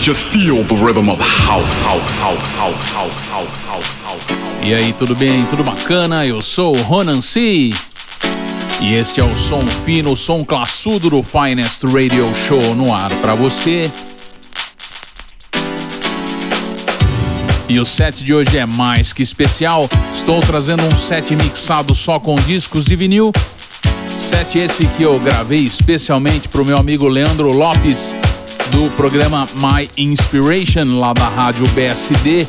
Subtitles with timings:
[0.00, 4.66] Just feel the rhythm of house, house, house, house, house, house, house, house.
[4.66, 5.44] E aí, tudo bem?
[5.44, 6.26] Tudo bacana?
[6.26, 7.70] Eu sou o Ronan C.
[8.80, 13.14] E este é o som fino, o som classudo do Finest Radio Show no ar
[13.16, 13.90] para você.
[17.68, 19.86] E o set de hoje é mais que especial.
[20.10, 23.32] Estou trazendo um set mixado só com discos de vinil.
[24.16, 28.14] Set esse que eu gravei especialmente para o meu amigo Leandro Lopes,
[28.70, 32.46] do programa My Inspiration, lá da rádio BSD.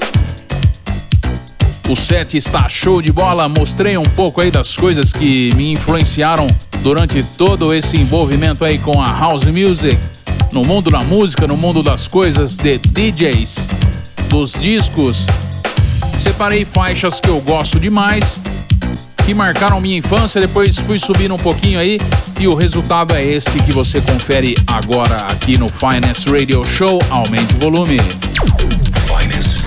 [1.90, 3.50] O set está show de bola.
[3.50, 6.48] Mostrei um pouco aí das coisas que me influenciaram
[6.81, 9.98] durante todo esse envolvimento aí com a house music,
[10.52, 13.68] no mundo da música, no mundo das coisas de DJs
[14.28, 15.26] dos discos.
[16.18, 18.40] Separei faixas que eu gosto demais,
[19.26, 22.00] que marcaram minha infância, depois fui subindo um pouquinho aí
[22.40, 27.00] e o resultado é esse que você confere agora aqui no Finest Radio Show.
[27.10, 27.98] Aumente o volume.
[29.06, 29.61] Finest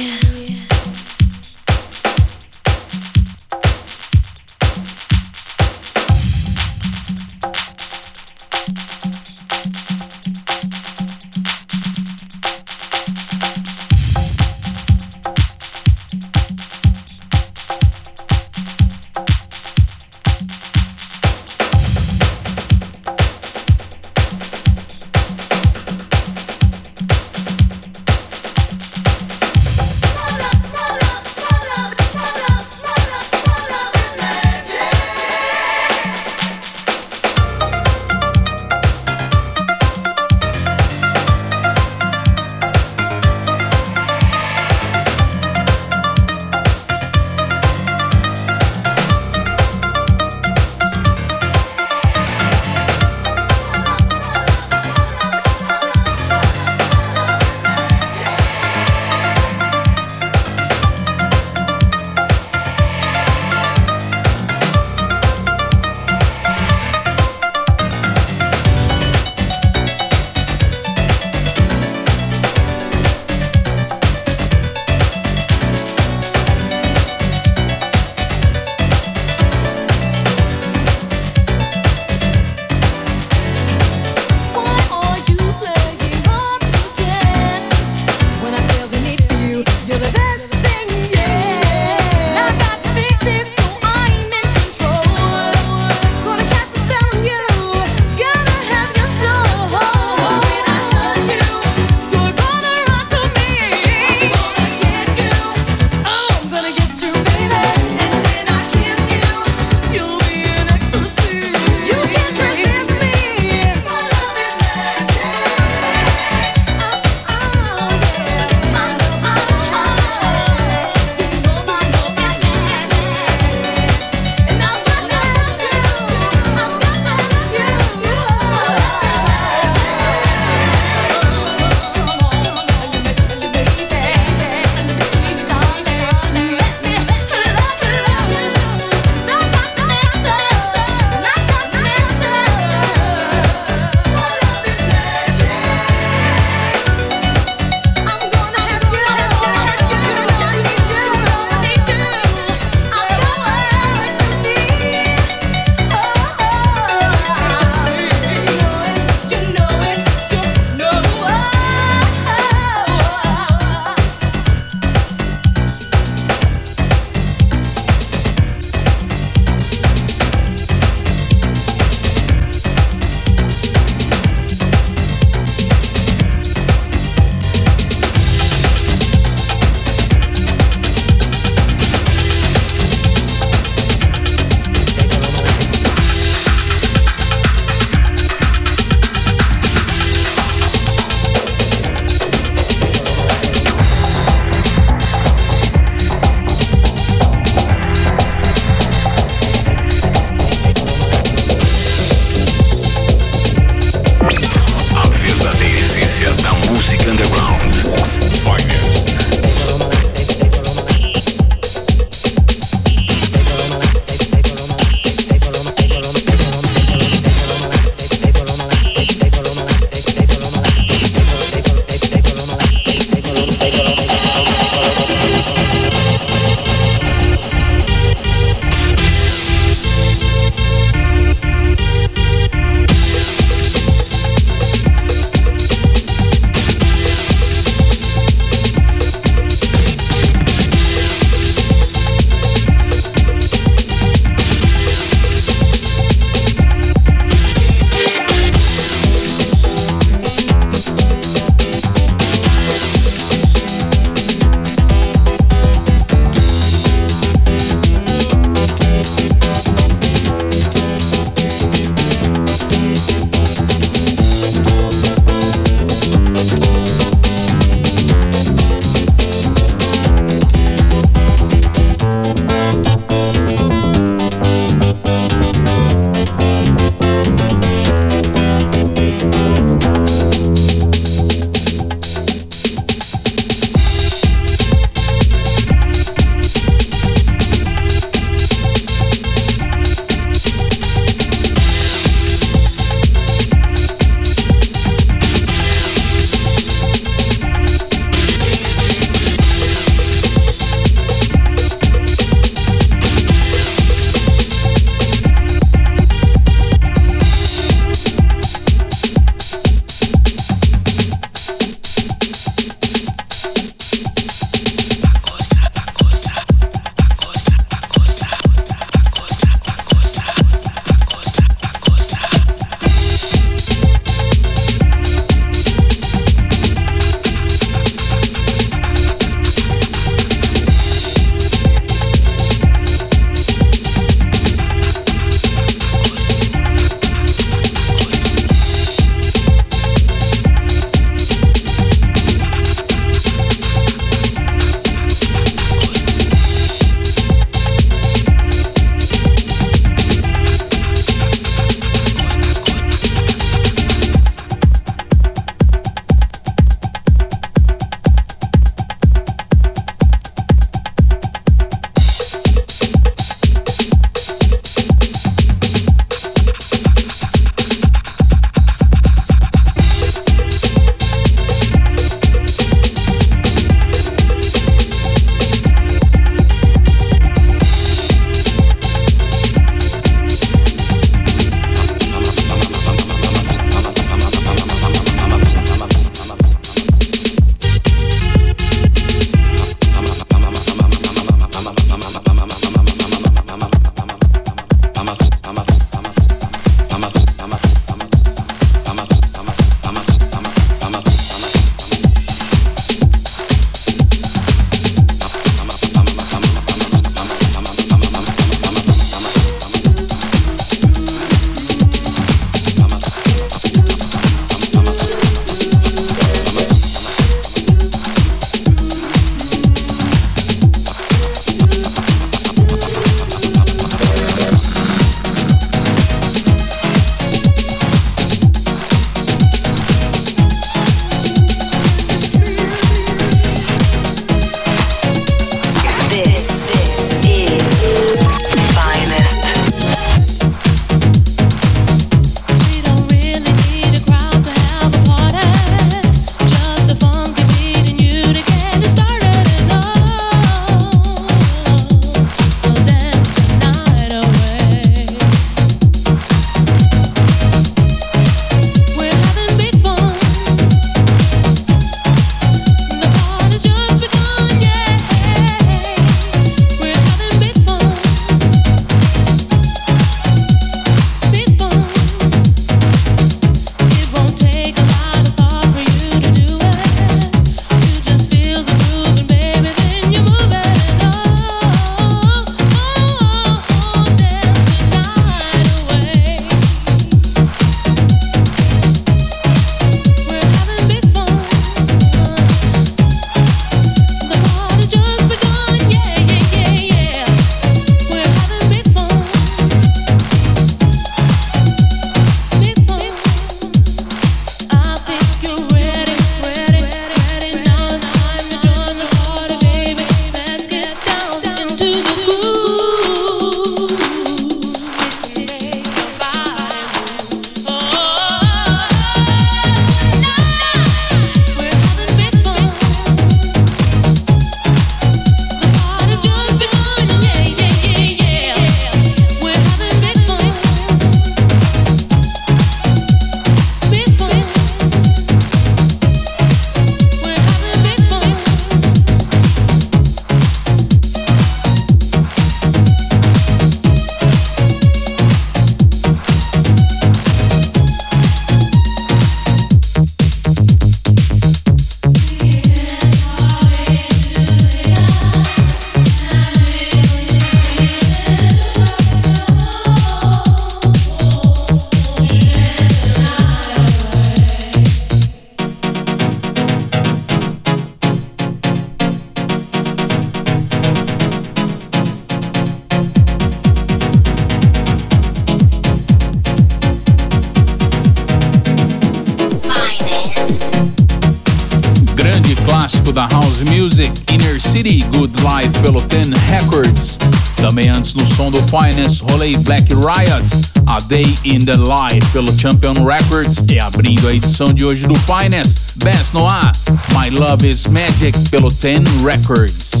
[589.52, 590.44] Black Riot,
[590.86, 593.62] A Day in the Life pelo Champion Records.
[593.70, 596.72] E abrindo a edição de hoje do Finest, Best No A,
[597.12, 600.00] My Love is Magic pelo Ten Records.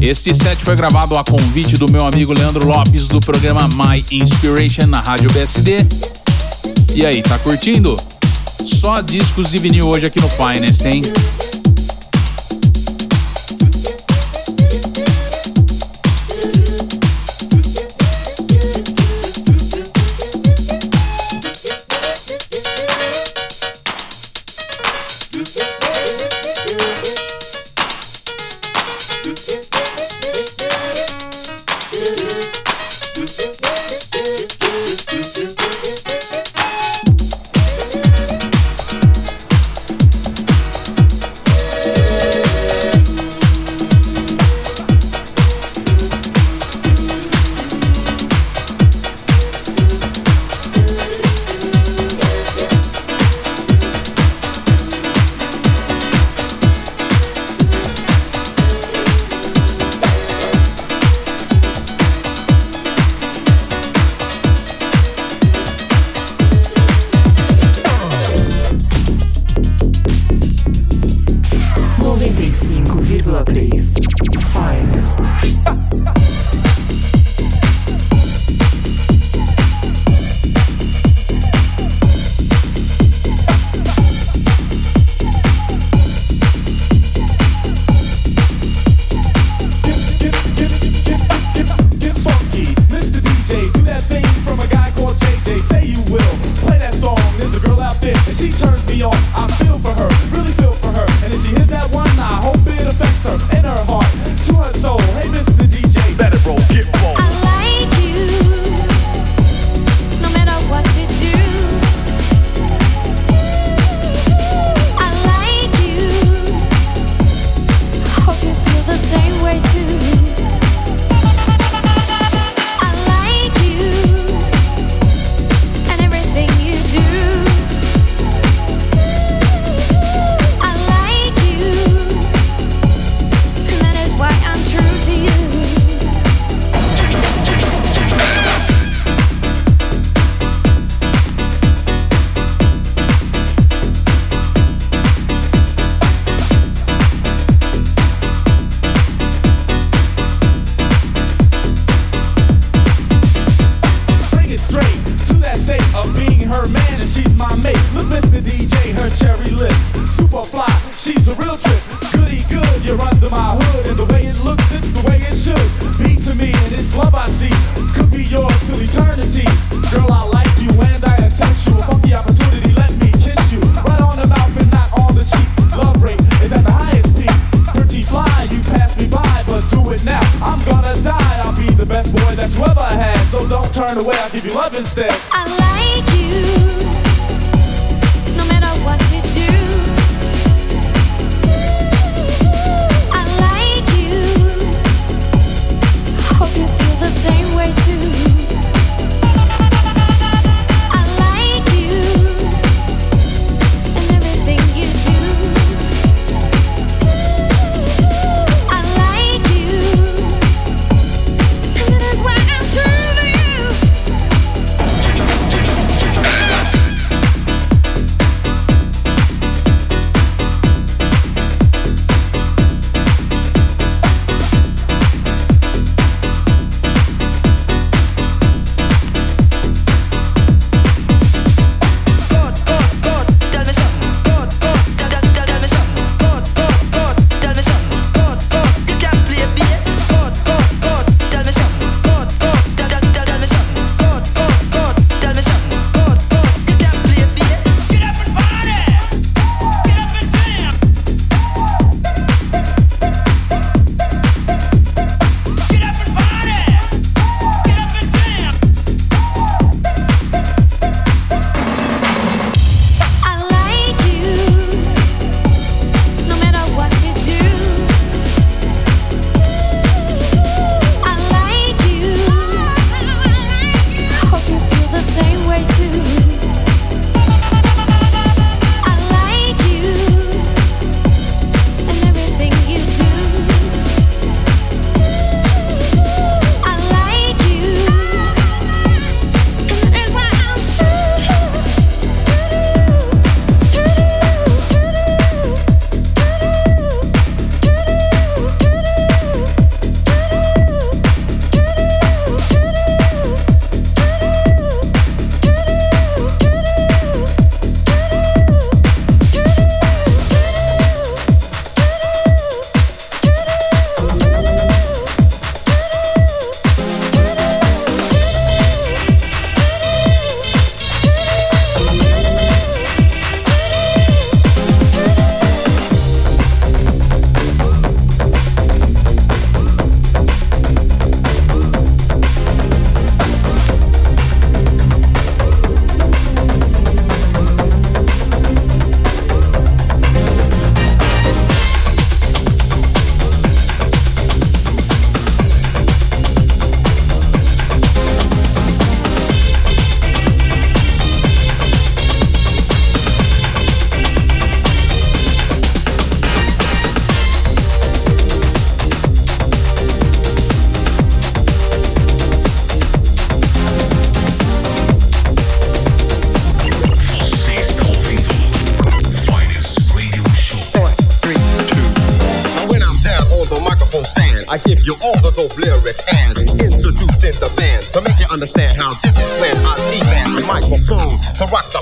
[0.00, 4.86] Este set foi gravado a convite do meu amigo Leandro Lopes do programa My Inspiration
[4.86, 5.86] na Rádio BSD.
[6.94, 7.94] E aí, tá curtindo?
[8.64, 11.02] Só discos de vinil hoje aqui no Finest, hein?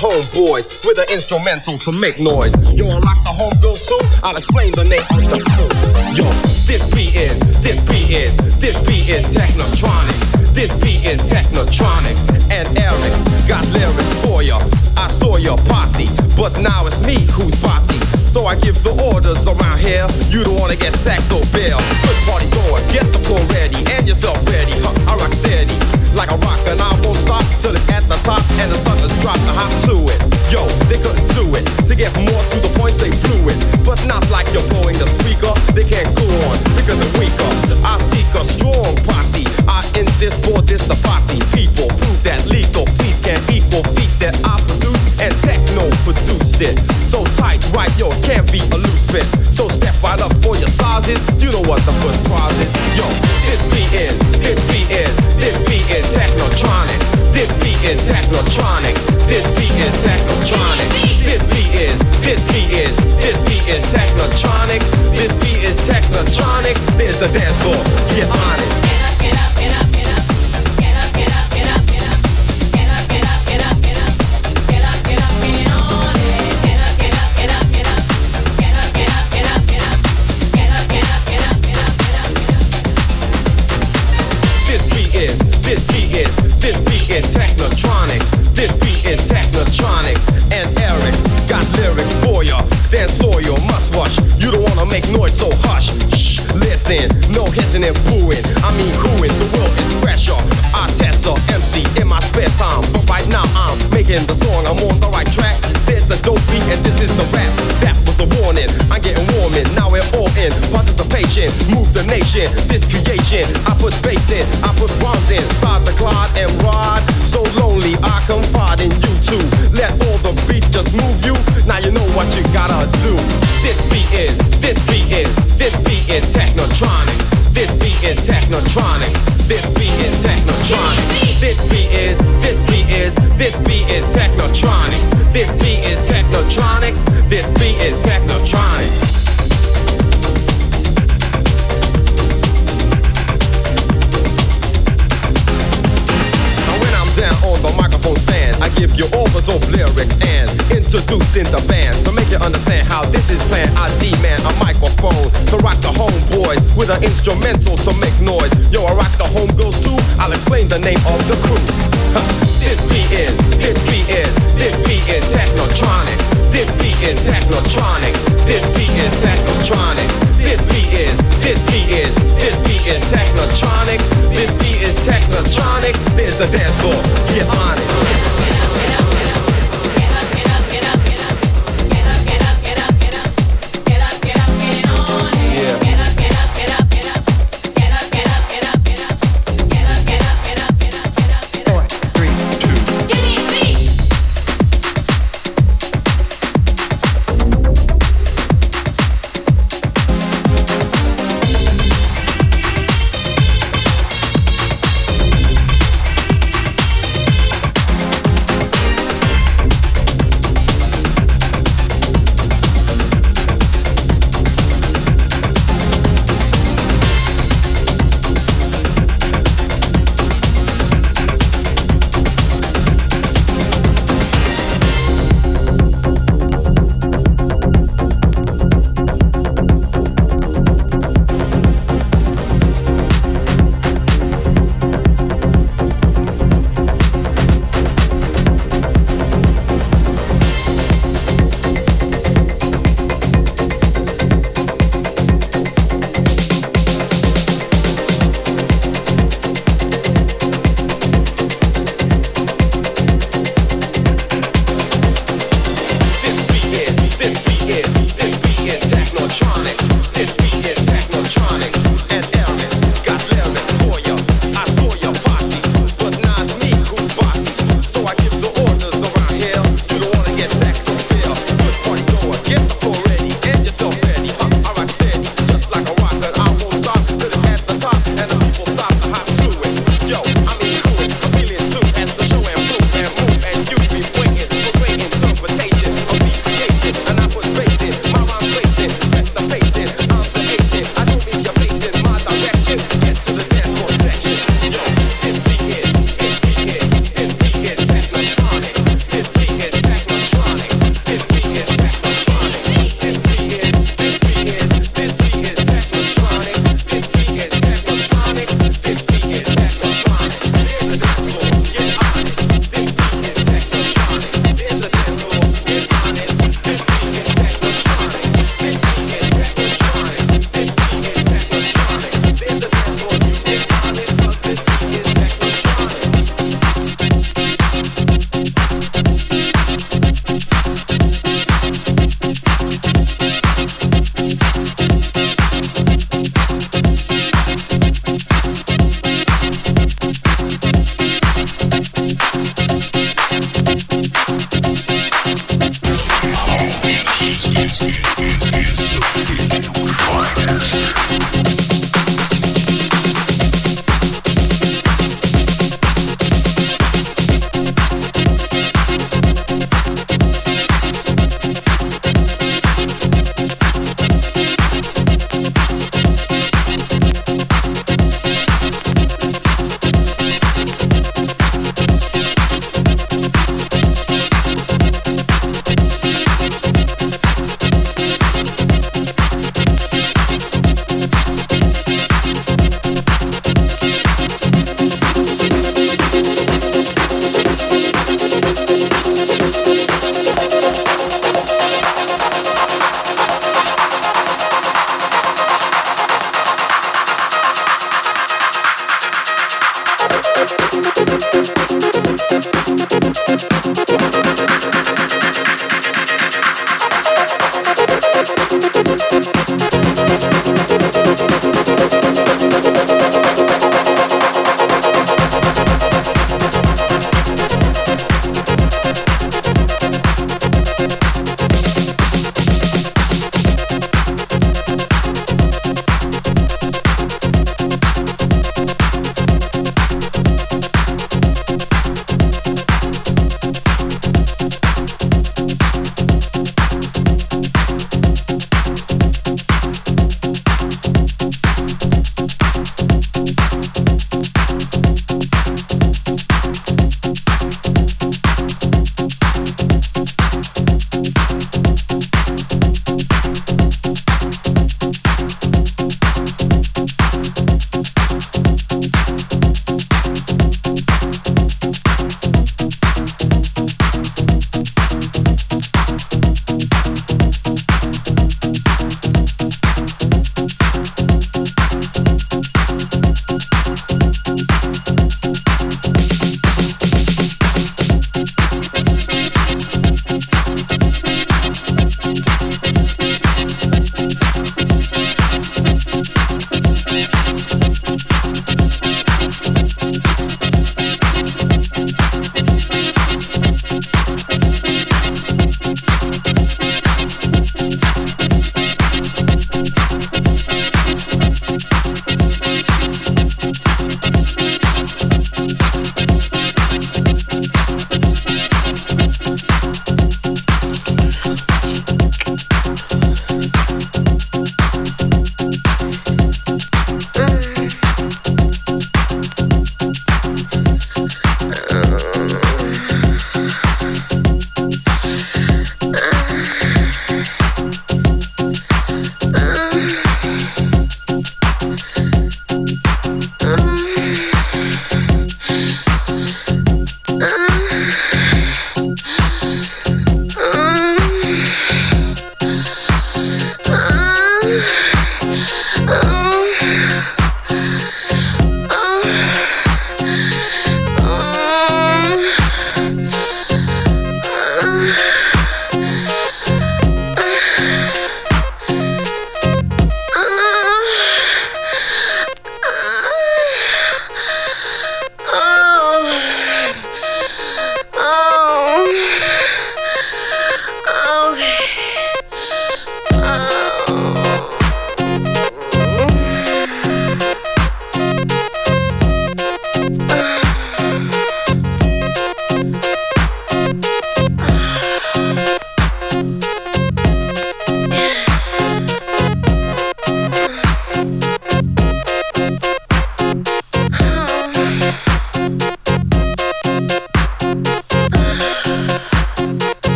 [0.00, 2.56] Homeboys with an instrumental to make noise.
[2.72, 4.00] Yo, I rock the homegirl too.
[4.24, 5.68] I'll explain the name of the crew.
[6.16, 6.24] Yo,
[6.64, 10.16] this beat is, this beat is, this beat is Technotronic.
[10.56, 12.16] This beat is Technotronic.
[12.48, 14.56] And Eric got lyrics for ya.
[14.96, 18.00] I saw your posse, but now it's me who's bossy.
[18.24, 20.08] So I give the orders around here.
[20.32, 21.76] You don't wanna get sacked or bail.
[22.00, 24.72] Good party going, get the floor ready and yourself ready.
[24.80, 28.18] Huh, I rock steady like a rock and I won't stop till it's at the
[28.28, 30.20] top and the suckers drop the hop to it.
[30.52, 30.60] Yo,
[30.92, 31.64] they couldn't do it.
[31.88, 33.56] To get more to the point, they blew it.
[33.88, 35.48] But not like you're blowing the speaker.
[35.72, 37.48] They can't go on because they're weaker.
[37.80, 39.48] I seek a strong posse.
[39.64, 41.40] I insist for this the posse.
[41.56, 46.76] People prove that lethal peace can equal feast that I produce and techno produced it.
[47.00, 49.24] So tight, right, yo, can't be a loose fit.
[49.48, 51.16] So step right up for your sizes.
[51.40, 52.72] You know what the first prize is.
[53.00, 53.08] Yo,
[53.48, 54.16] this beat is,
[58.10, 58.94] technotronic.
[59.30, 60.88] This beat is technotronic.
[61.22, 61.94] This beat is,
[62.26, 64.82] this beat is, this beat is technotronic.
[65.14, 66.74] This beat is technotronic.
[66.98, 67.78] There's the dance floor.
[68.18, 68.29] Get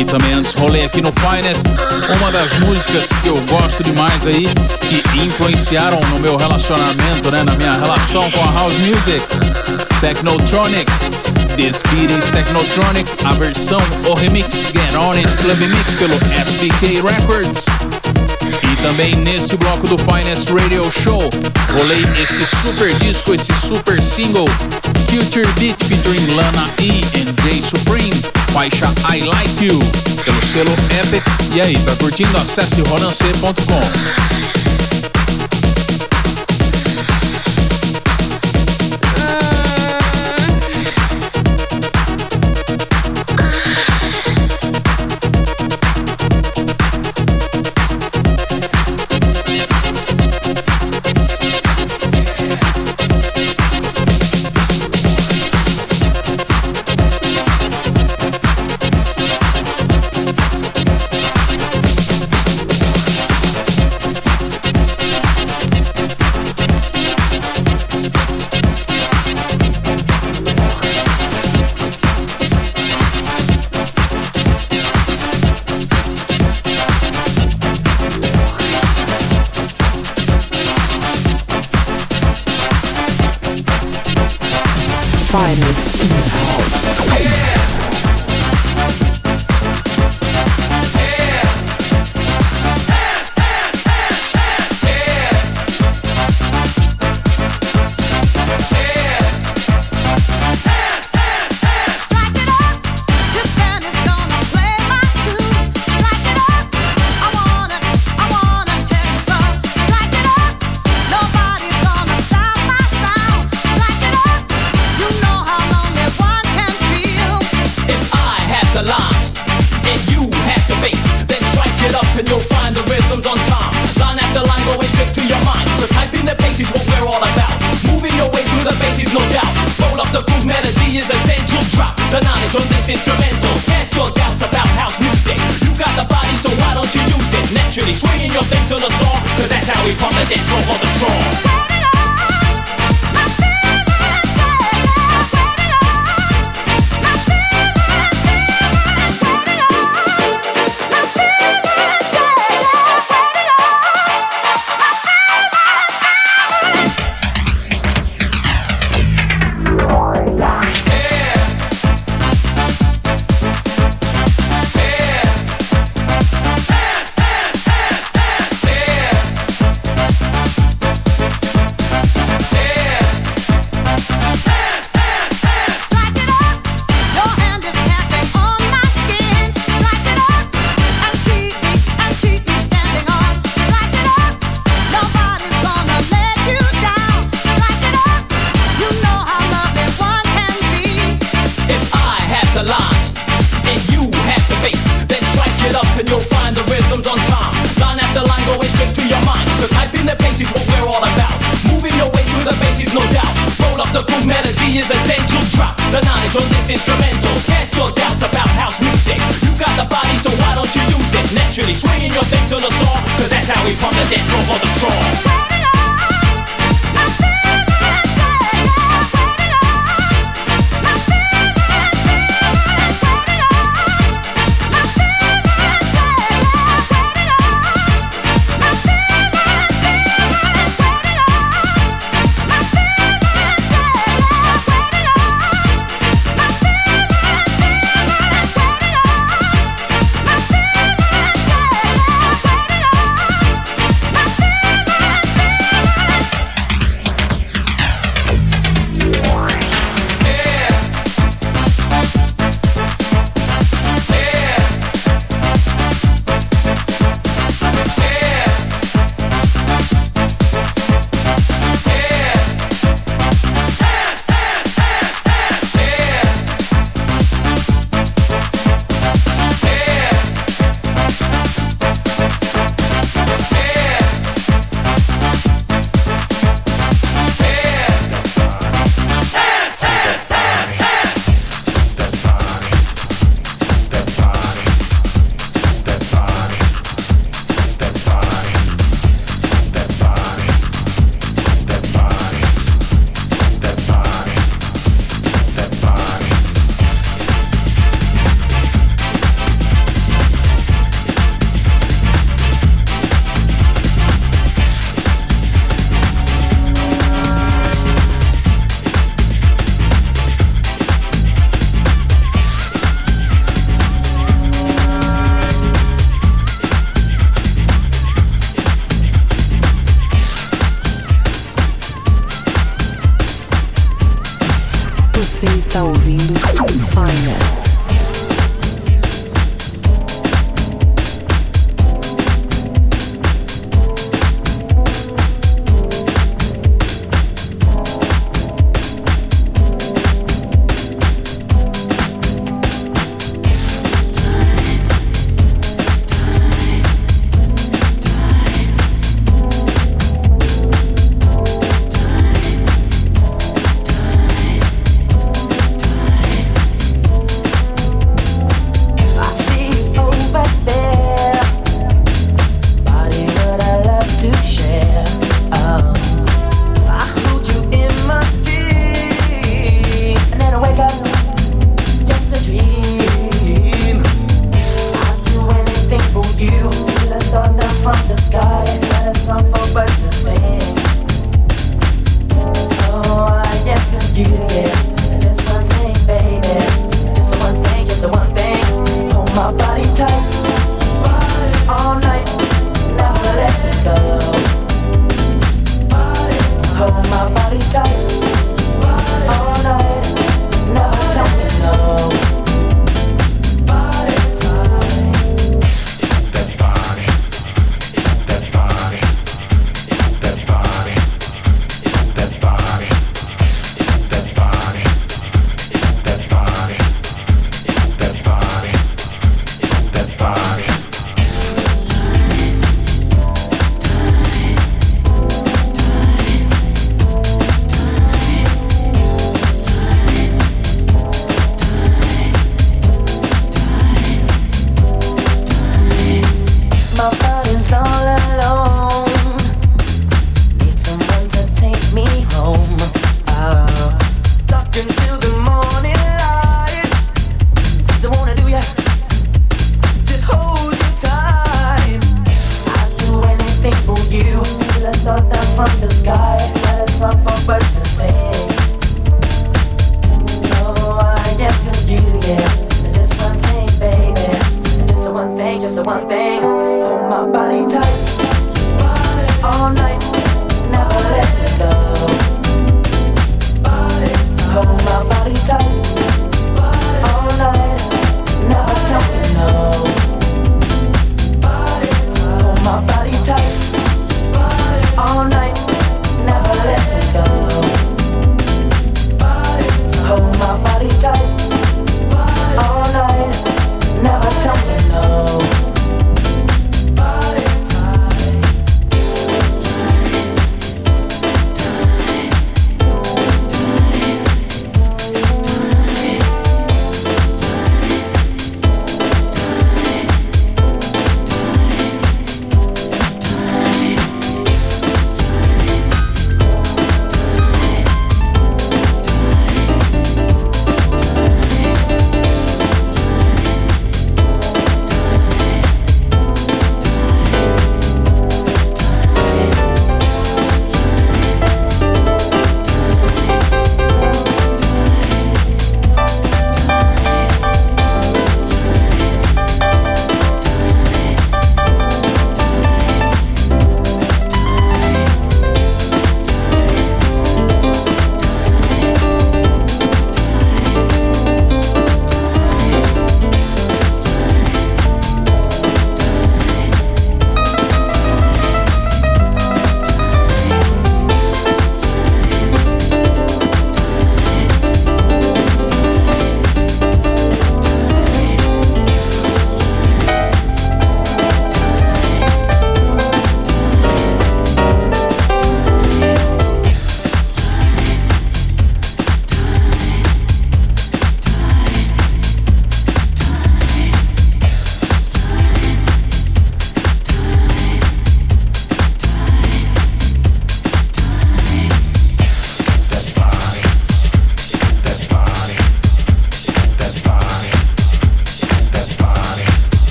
[0.00, 1.66] E também antes rolei aqui no Finest
[2.16, 7.42] uma das músicas que eu gosto demais aí, que influenciaram no meu relacionamento, né?
[7.42, 9.22] Na minha relação com a House Music.
[10.00, 10.90] Technotronic,
[11.54, 17.66] The Speedies Technotronic, a versão, o remix Get On It Club Mix pelo SBK Records.
[18.70, 21.20] E também neste bloco do Finance Radio Show,
[21.72, 24.46] rolei este super disco, esse super single,
[25.08, 28.14] Future Beat featuring Lana E and Jay Supreme,
[28.52, 29.78] faixa I Like You,
[30.24, 31.24] pelo selo Epic.
[31.54, 32.36] E aí, tá curtindo?
[32.38, 34.39] Acesse Ronance.com.
[85.30, 85.69] Fine.
[122.30, 122.99] you'll find the rhythm.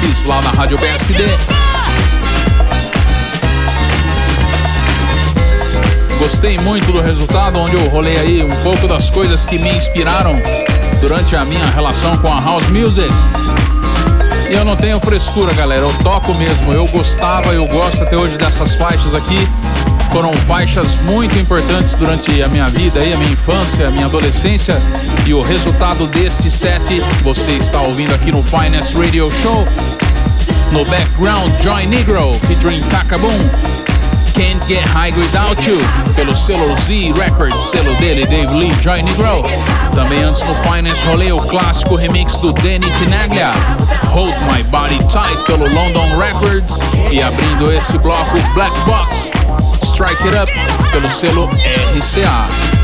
[0.00, 1.24] Lopes, lá na Rádio BSD.
[6.18, 10.40] Gostei muito do resultado, onde eu rolei aí um pouco das coisas que me inspiraram
[11.00, 13.08] durante a minha relação com a house music.
[14.50, 16.72] E eu não tenho frescura, galera, eu toco mesmo.
[16.72, 19.48] Eu gostava, eu gosto até hoje dessas faixas aqui.
[20.12, 24.76] Foram faixas muito importantes durante a minha vida e a minha infância, a minha adolescência.
[25.26, 29.66] E o resultado deste set você está ouvindo aqui no Finance Radio Show.
[30.72, 33.38] No background, Joy Negro featuring Takaboom.
[34.34, 35.78] Can't Get High Without You,
[36.16, 39.42] pelo selo Z Records, selo dele, Dave Lee, Joy Negro.
[39.94, 43.52] Também antes no Finance rolê o clássico remix do Danny Tinaglia,
[44.12, 46.80] Hold My Body Tight, pelo London Records.
[47.10, 49.30] E abrindo esse bloco, Black Box,
[49.84, 50.50] Strike It Up,
[50.90, 51.48] pelo selo
[51.96, 52.79] RCA.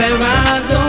[0.00, 0.79] levado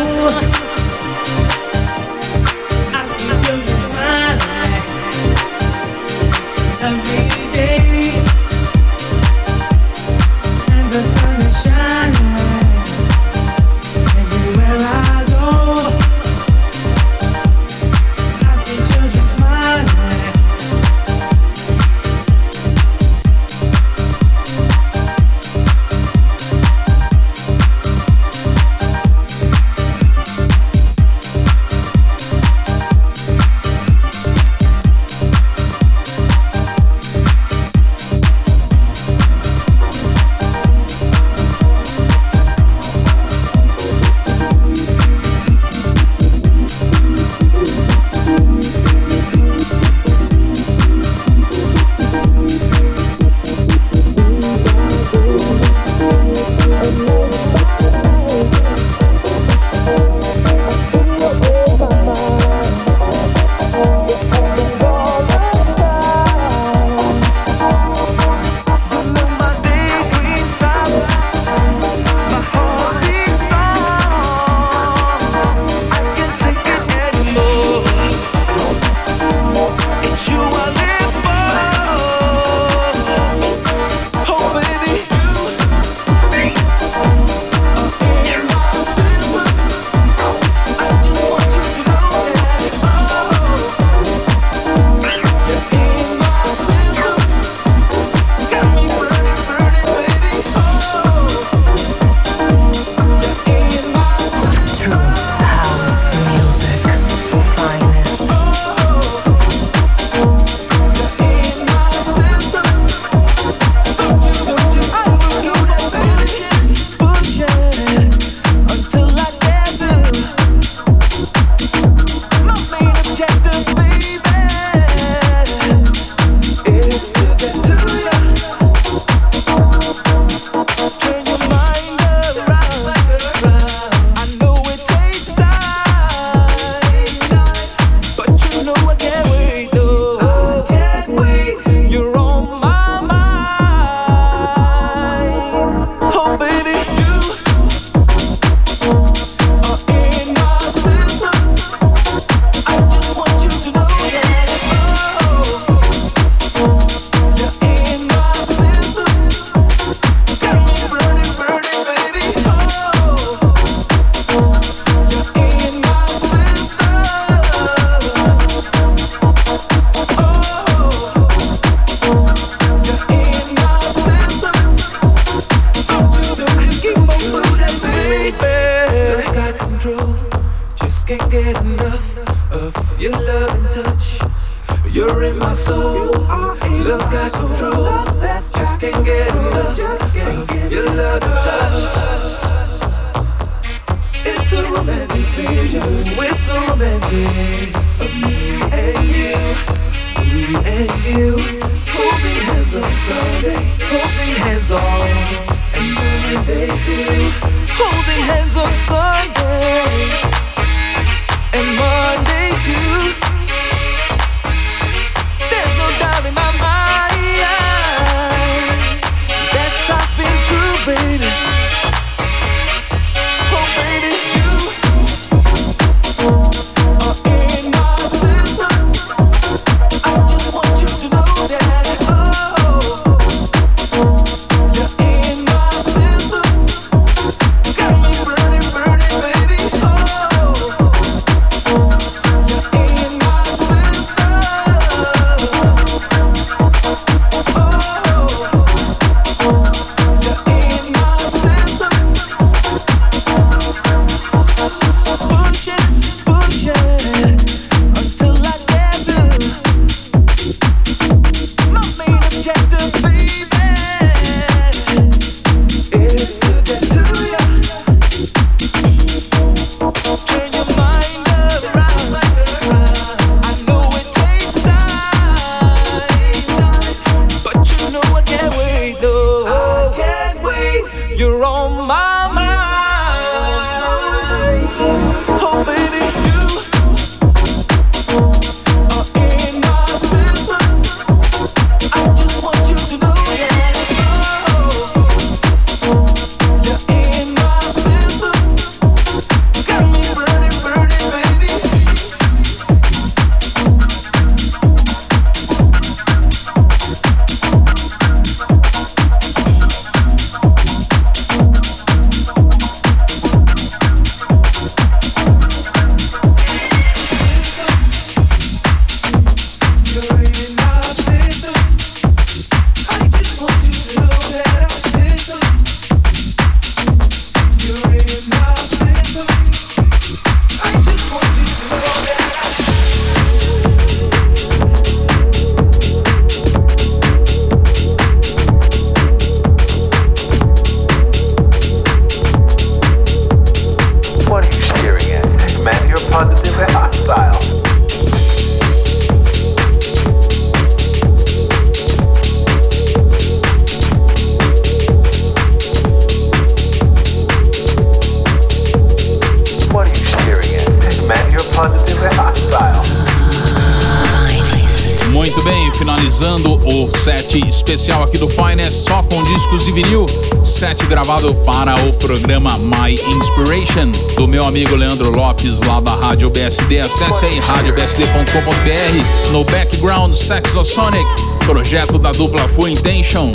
[366.11, 370.05] finalizando o set especial aqui do Finest, só com discos de vinil.
[370.43, 376.29] Set gravado para o programa My Inspiration, do meu amigo Leandro Lopes, lá da Rádio
[376.29, 376.79] BSD.
[376.79, 379.31] Acesse aí radiobsd.com.br.
[379.31, 381.05] No background, Saxosonic,
[381.45, 383.31] projeto da dupla Full Intention.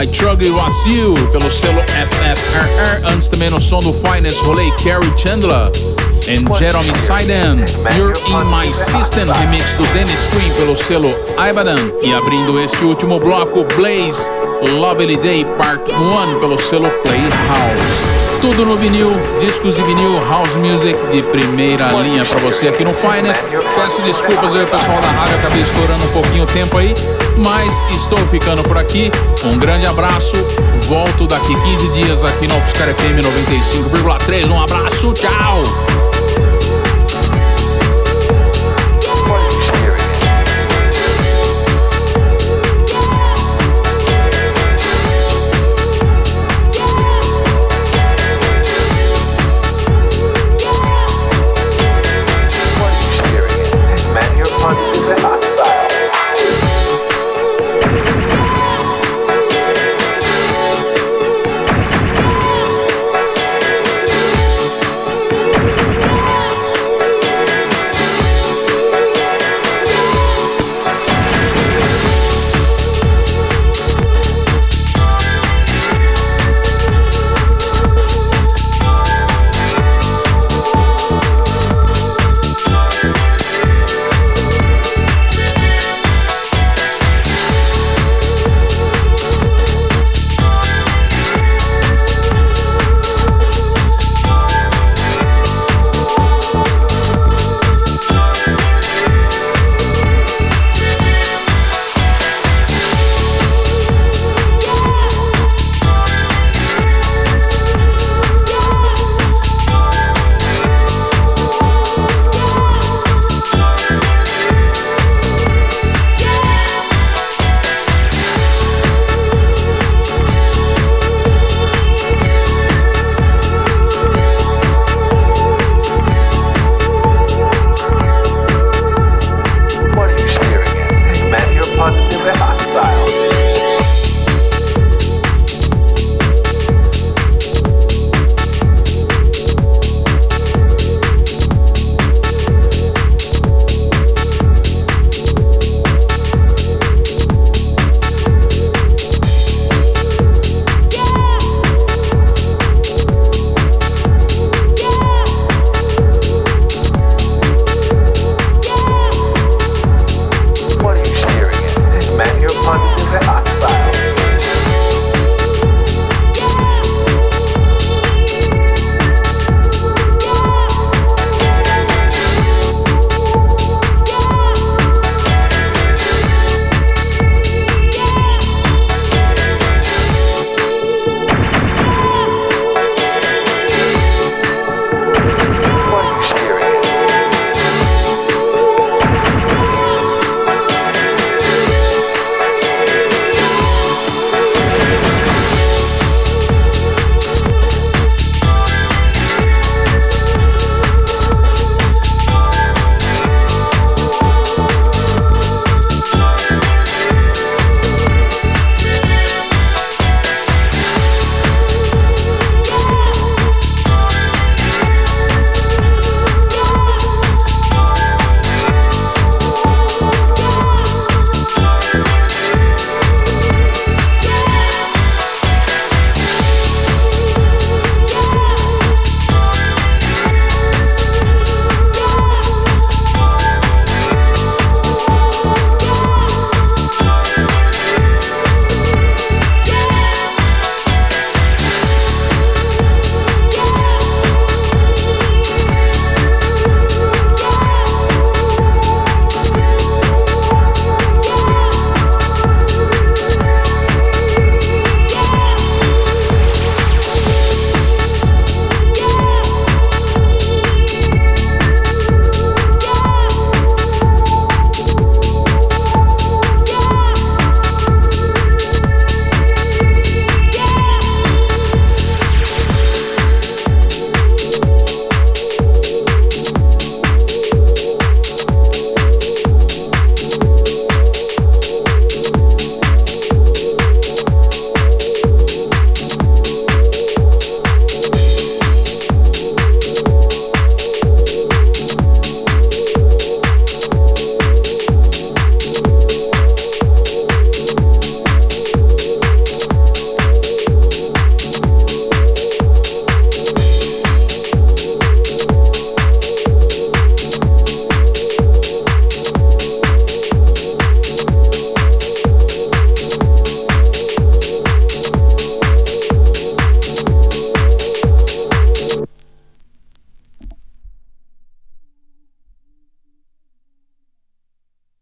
[0.00, 3.12] I Struggle Was You, pelo selo FFRR.
[3.12, 5.70] Antes também no som do Finest, rolei Carrie Chandler.
[6.30, 7.58] And Jeremy Seiden,
[7.96, 11.90] You're in My System, remix do Dennis Queen pelo selo Ibadan.
[12.02, 14.30] E abrindo este último bloco, Blaze,
[14.62, 18.06] Lovely Day Part 1 pelo selo Playhouse.
[18.40, 19.10] Tudo no vinil,
[19.40, 23.44] discos de vinil, house music de primeira linha pra você aqui no Finest.
[23.74, 26.94] Peço desculpas aí, pessoal da rádio, acabei estourando um pouquinho o tempo aí,
[27.44, 29.10] mas estou ficando por aqui.
[29.44, 30.36] Um grande abraço,
[30.82, 34.48] volto daqui 15 dias aqui no Oscar FM 95,3.
[34.48, 35.64] Um abraço, tchau!